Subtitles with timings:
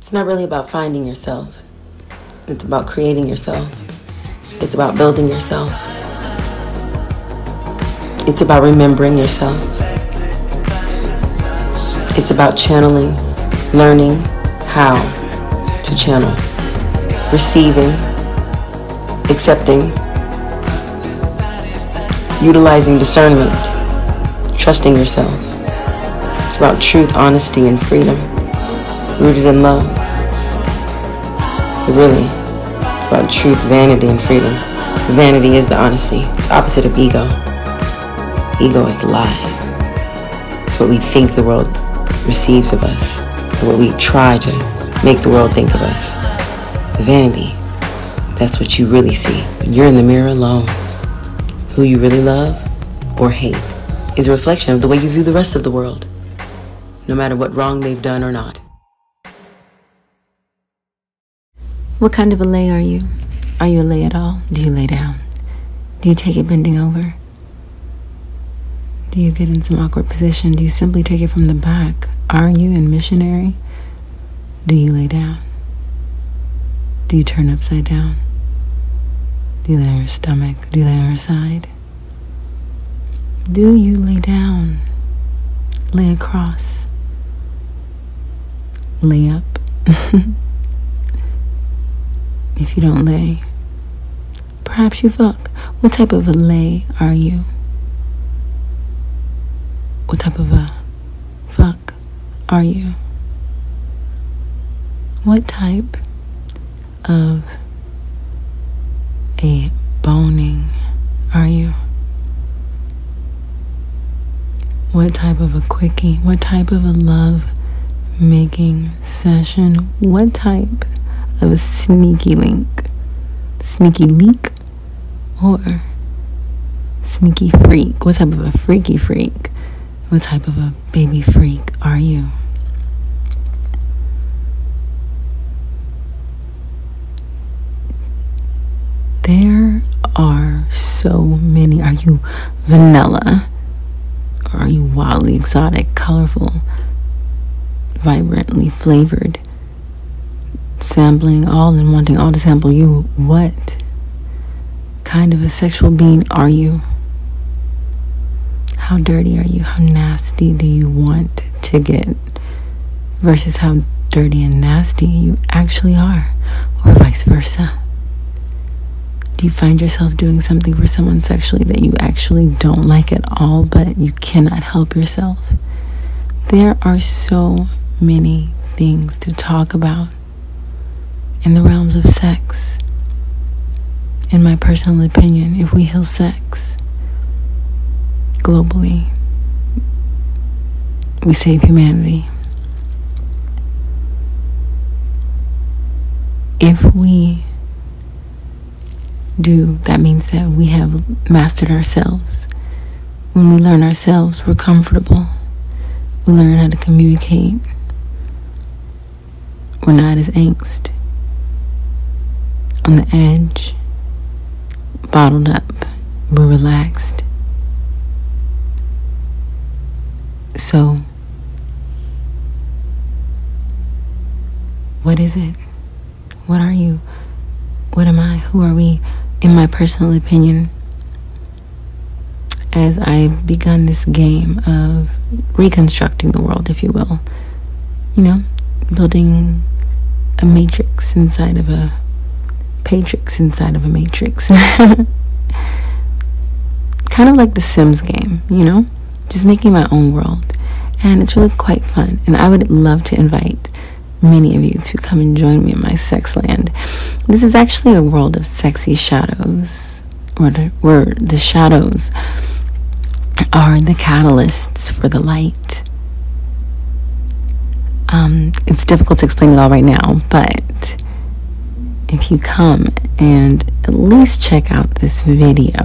[0.00, 1.60] It's not really about finding yourself.
[2.48, 3.68] It's about creating yourself.
[4.62, 5.70] It's about building yourself.
[8.26, 9.60] It's about remembering yourself.
[12.16, 13.14] It's about channeling,
[13.74, 14.16] learning
[14.64, 14.96] how
[15.84, 16.30] to channel,
[17.30, 17.90] receiving,
[19.28, 19.90] accepting,
[22.42, 23.52] utilizing discernment,
[24.58, 25.30] trusting yourself.
[26.46, 28.16] It's about truth, honesty, and freedom,
[29.20, 29.86] rooted in love.
[31.86, 34.52] But really, it's about truth, vanity, and freedom.
[35.06, 36.20] The Vanity is the honesty.
[36.38, 37.24] It's opposite of ego.
[38.60, 40.64] Ego is the lie.
[40.66, 41.68] It's what we think the world
[42.26, 43.18] receives of us,
[43.60, 44.52] and what we try to
[45.04, 46.14] make the world think of us.
[46.96, 47.52] The vanity,
[48.36, 50.66] that's what you really see when you're in the mirror alone.
[51.74, 52.56] Who you really love
[53.20, 53.56] or hate
[54.16, 56.06] is a reflection of the way you view the rest of the world,
[57.08, 58.60] no matter what wrong they've done or not.
[62.00, 63.02] What kind of a lay are you?
[63.60, 64.40] Are you a lay at all?
[64.50, 65.16] Do you lay down?
[66.00, 67.14] Do you take it bending over?
[69.10, 70.52] Do you get in some awkward position?
[70.52, 72.08] Do you simply take it from the back?
[72.30, 73.54] Are you in missionary?
[74.66, 75.40] Do you lay down?
[77.08, 78.16] Do you turn upside down?
[79.64, 80.56] Do you lay on your stomach?
[80.70, 81.68] Do you lay on your side?
[83.52, 84.78] Do you lay down?
[85.92, 86.86] Lay across?
[89.02, 89.44] Lay up?
[92.60, 93.42] if you don't lay,
[94.64, 95.48] perhaps you fuck.
[95.80, 97.44] What type of a lay are you?
[100.06, 100.68] What type of a
[101.48, 101.94] fuck
[102.48, 102.94] are you?
[105.24, 105.96] What type
[107.04, 107.42] of
[109.42, 109.70] a
[110.02, 110.68] boning
[111.34, 111.72] are you?
[114.92, 116.16] What type of a quickie?
[116.16, 117.46] What type of a love
[118.18, 119.92] making session?
[120.00, 120.84] What type
[121.42, 122.68] of a sneaky link?
[123.60, 124.50] Sneaky leak?
[125.42, 125.82] Or
[127.02, 128.04] sneaky freak?
[128.04, 129.48] What type of a freaky freak?
[130.08, 132.30] What type of a baby freak are you?
[139.22, 139.82] There
[140.16, 141.80] are so many.
[141.80, 142.20] Are you
[142.62, 143.48] vanilla?
[144.52, 146.54] Or are you wildly exotic, colorful,
[147.94, 149.38] vibrantly flavored?
[150.80, 153.02] Sampling all and wanting all to sample you.
[153.16, 153.76] What
[155.04, 156.80] kind of a sexual being are you?
[158.78, 159.62] How dirty are you?
[159.62, 162.16] How nasty do you want to get?
[163.20, 166.34] Versus how dirty and nasty you actually are,
[166.84, 167.78] or vice versa.
[169.36, 173.24] Do you find yourself doing something for someone sexually that you actually don't like at
[173.40, 175.52] all, but you cannot help yourself?
[176.48, 177.66] There are so
[178.00, 180.08] many things to talk about
[181.42, 182.78] in the realms of sex.
[184.30, 186.76] In my personal opinion, if we heal sex
[188.38, 189.06] globally,
[191.24, 192.26] we save humanity.
[196.60, 197.44] If we
[199.40, 202.46] do, that means that we have mastered ourselves.
[203.32, 205.26] When we learn ourselves, we're comfortable.
[206.26, 207.54] We learn how to communicate.
[209.86, 210.90] We're not as angst,
[212.84, 213.74] on the edge,
[215.10, 215.72] bottled up.
[216.30, 217.24] We're relaxed.
[220.56, 221.00] So,
[225.02, 225.54] what is it?
[226.46, 227.00] What are you?
[227.94, 228.36] What am I?
[228.38, 229.00] Who are we?
[229.40, 230.68] in my personal opinion,
[232.72, 235.10] as I've begun this game of
[235.58, 237.20] reconstructing the world, if you will,
[238.14, 238.42] you know,
[238.94, 239.62] building
[240.38, 241.92] a matrix inside of a
[242.90, 244.48] patrix inside of a matrix.
[247.08, 248.84] kind of like the Sims game, you know,
[249.28, 250.44] just making my own world.
[251.04, 252.18] And it's really quite fun.
[252.26, 253.70] And I would love to invite
[254.20, 256.72] many of you to come and join me in my sex land.
[257.28, 260.02] This is actually a world of sexy shadows,
[260.36, 262.10] where the, where the shadows
[263.52, 265.84] are the catalysts for the light.
[268.08, 271.04] Um, it's difficult to explain it all right now, but
[272.12, 275.84] if you come and at least check out this video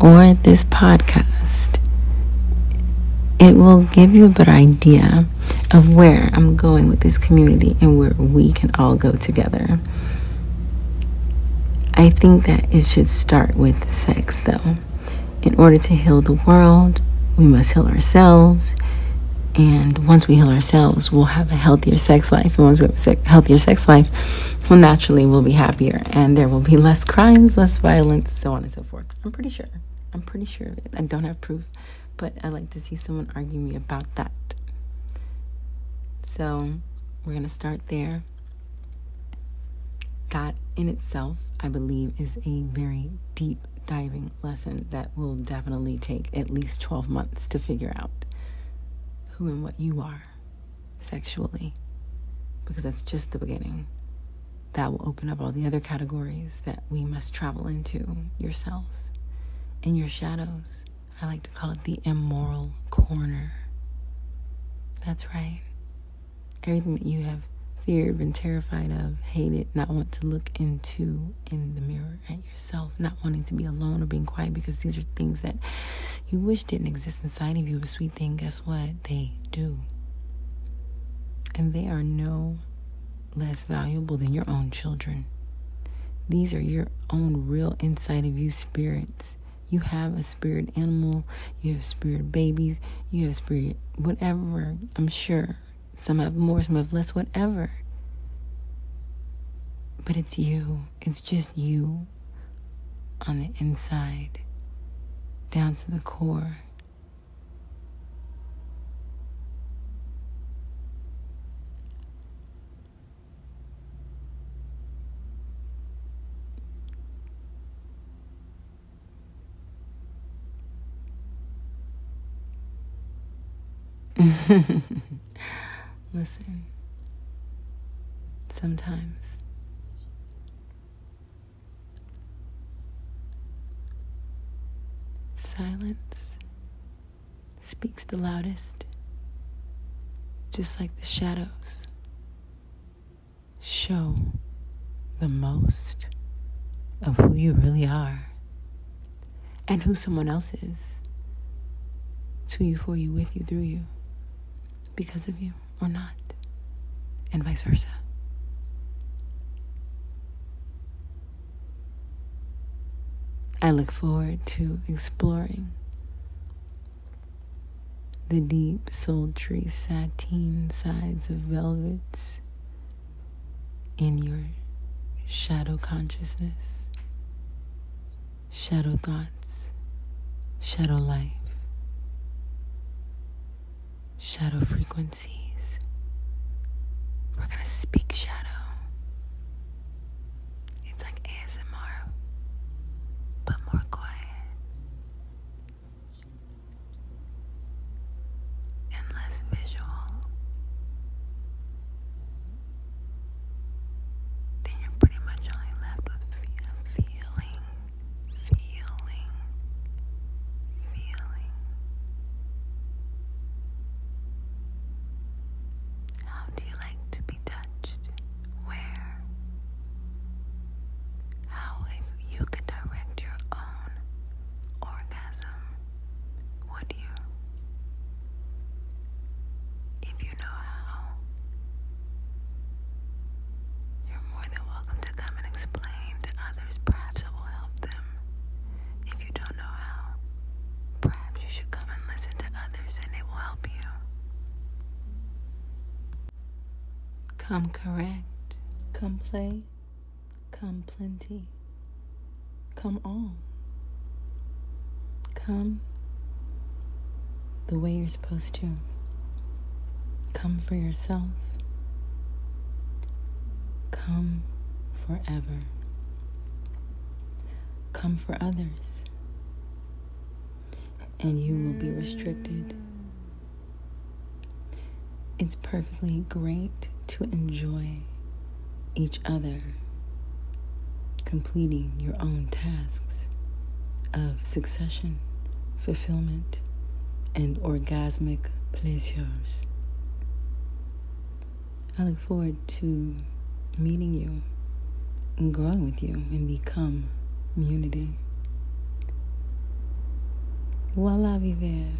[0.00, 1.78] or this podcast,
[3.38, 5.26] it will give you a better idea
[5.70, 9.78] of where I'm going with this community and where we can all go together.
[11.94, 14.76] I think that it should start with sex, though.
[15.42, 17.02] In order to heal the world,
[17.36, 18.74] we must heal ourselves.
[19.54, 22.56] And once we heal ourselves, we'll have a healthier sex life.
[22.58, 24.08] And once we have a healthier sex life,
[24.70, 26.02] well, naturally, we'll be happier.
[26.12, 29.06] And there will be less crimes, less violence, so on and so forth.
[29.24, 29.68] I'm pretty sure.
[30.12, 30.92] I'm pretty sure of it.
[30.96, 31.64] I don't have proof,
[32.16, 34.32] but I like to see someone argue me about that.
[36.26, 36.74] So
[37.24, 38.22] we're going to start there.
[40.30, 46.28] That in itself, I believe, is a very deep diving lesson that will definitely take
[46.32, 48.10] at least 12 months to figure out
[49.40, 50.22] who and what you are
[50.98, 51.72] sexually,
[52.66, 53.86] because that's just the beginning.
[54.74, 58.84] That will open up all the other categories that we must travel into yourself
[59.82, 60.84] and your shadows.
[61.22, 63.52] I like to call it the immoral corner.
[65.06, 65.62] That's right.
[66.62, 67.40] Everything that you have
[67.90, 72.92] feared, been terrified of, hated, not want to look into in the mirror at yourself,
[73.00, 75.56] not wanting to be alone or being quiet because these are things that
[76.28, 77.80] you wish didn't exist inside of you.
[77.82, 79.02] A sweet thing, guess what?
[79.08, 79.80] They do.
[81.56, 82.58] And they are no
[83.34, 85.26] less valuable than your own children.
[86.28, 89.36] These are your own real inside of you spirits.
[89.68, 91.24] You have a spirit animal,
[91.60, 92.78] you have spirit babies,
[93.10, 95.56] you have spirit whatever, I'm sure.
[95.94, 97.70] Some have more, some have less, whatever.
[100.04, 100.84] But it's you.
[101.00, 102.06] It's just you
[103.26, 104.40] on the inside,
[105.50, 106.58] down to the core.
[126.12, 126.64] Listen,
[128.48, 129.36] sometimes.
[135.36, 136.36] Silence
[137.60, 138.84] speaks the loudest,
[140.50, 141.86] just like the shadows
[143.60, 144.16] show
[145.20, 146.06] the most
[147.02, 148.30] of who you really are
[149.68, 150.96] and who someone else is
[152.48, 153.86] to you, for you, with you, through you,
[154.96, 156.12] because of you or not,
[157.32, 157.88] and vice versa.
[163.62, 165.72] I look forward to exploring
[168.28, 172.40] the deep, sultry sateen sides of velvets
[173.98, 174.44] in your
[175.26, 176.84] shadow consciousness,
[178.50, 179.72] shadow thoughts,
[180.60, 181.32] shadow life,
[184.18, 185.49] shadow frequency.
[187.40, 188.48] We're gonna speak shadow.
[190.84, 192.10] It's like ASMR,
[193.46, 194.16] but more quiet.
[198.92, 199.86] And less visual.
[204.64, 207.62] Then you're pretty much only left with feeling,
[208.48, 209.30] feeling,
[210.92, 211.50] feeling.
[216.26, 218.00] How do you like to be touched?
[218.64, 219.22] Where?
[221.48, 223.90] How, if you could direct your own
[224.82, 225.60] orgasm,
[226.72, 227.10] would you?
[230.02, 231.14] If you know how,
[234.08, 236.78] you're more than welcome to come and explain to others.
[236.84, 238.04] Perhaps it will help them.
[239.06, 240.14] If you don't know how,
[241.00, 243.88] perhaps you should come and listen to others and it will help you.
[247.50, 248.54] Come correct,
[248.92, 249.62] come play,
[250.52, 251.48] come plenty,
[252.76, 253.32] come all.
[255.34, 255.80] Come
[257.66, 258.68] the way you're supposed to.
[260.32, 261.24] Come for yourself.
[263.90, 264.44] Come
[264.94, 265.58] forever.
[267.92, 269.04] Come for others.
[271.18, 272.76] And you will be restricted.
[275.40, 277.96] It's perfectly great to enjoy
[278.94, 279.58] each other
[281.24, 283.28] completing your own tasks
[284.14, 285.18] of succession,
[285.76, 286.60] fulfillment,
[287.34, 289.66] and orgasmic pleasures.
[291.98, 293.16] I look forward to
[293.76, 294.42] meeting you
[295.36, 297.08] and growing with you and become
[297.56, 298.10] unity.
[300.94, 301.90] Voila, viver.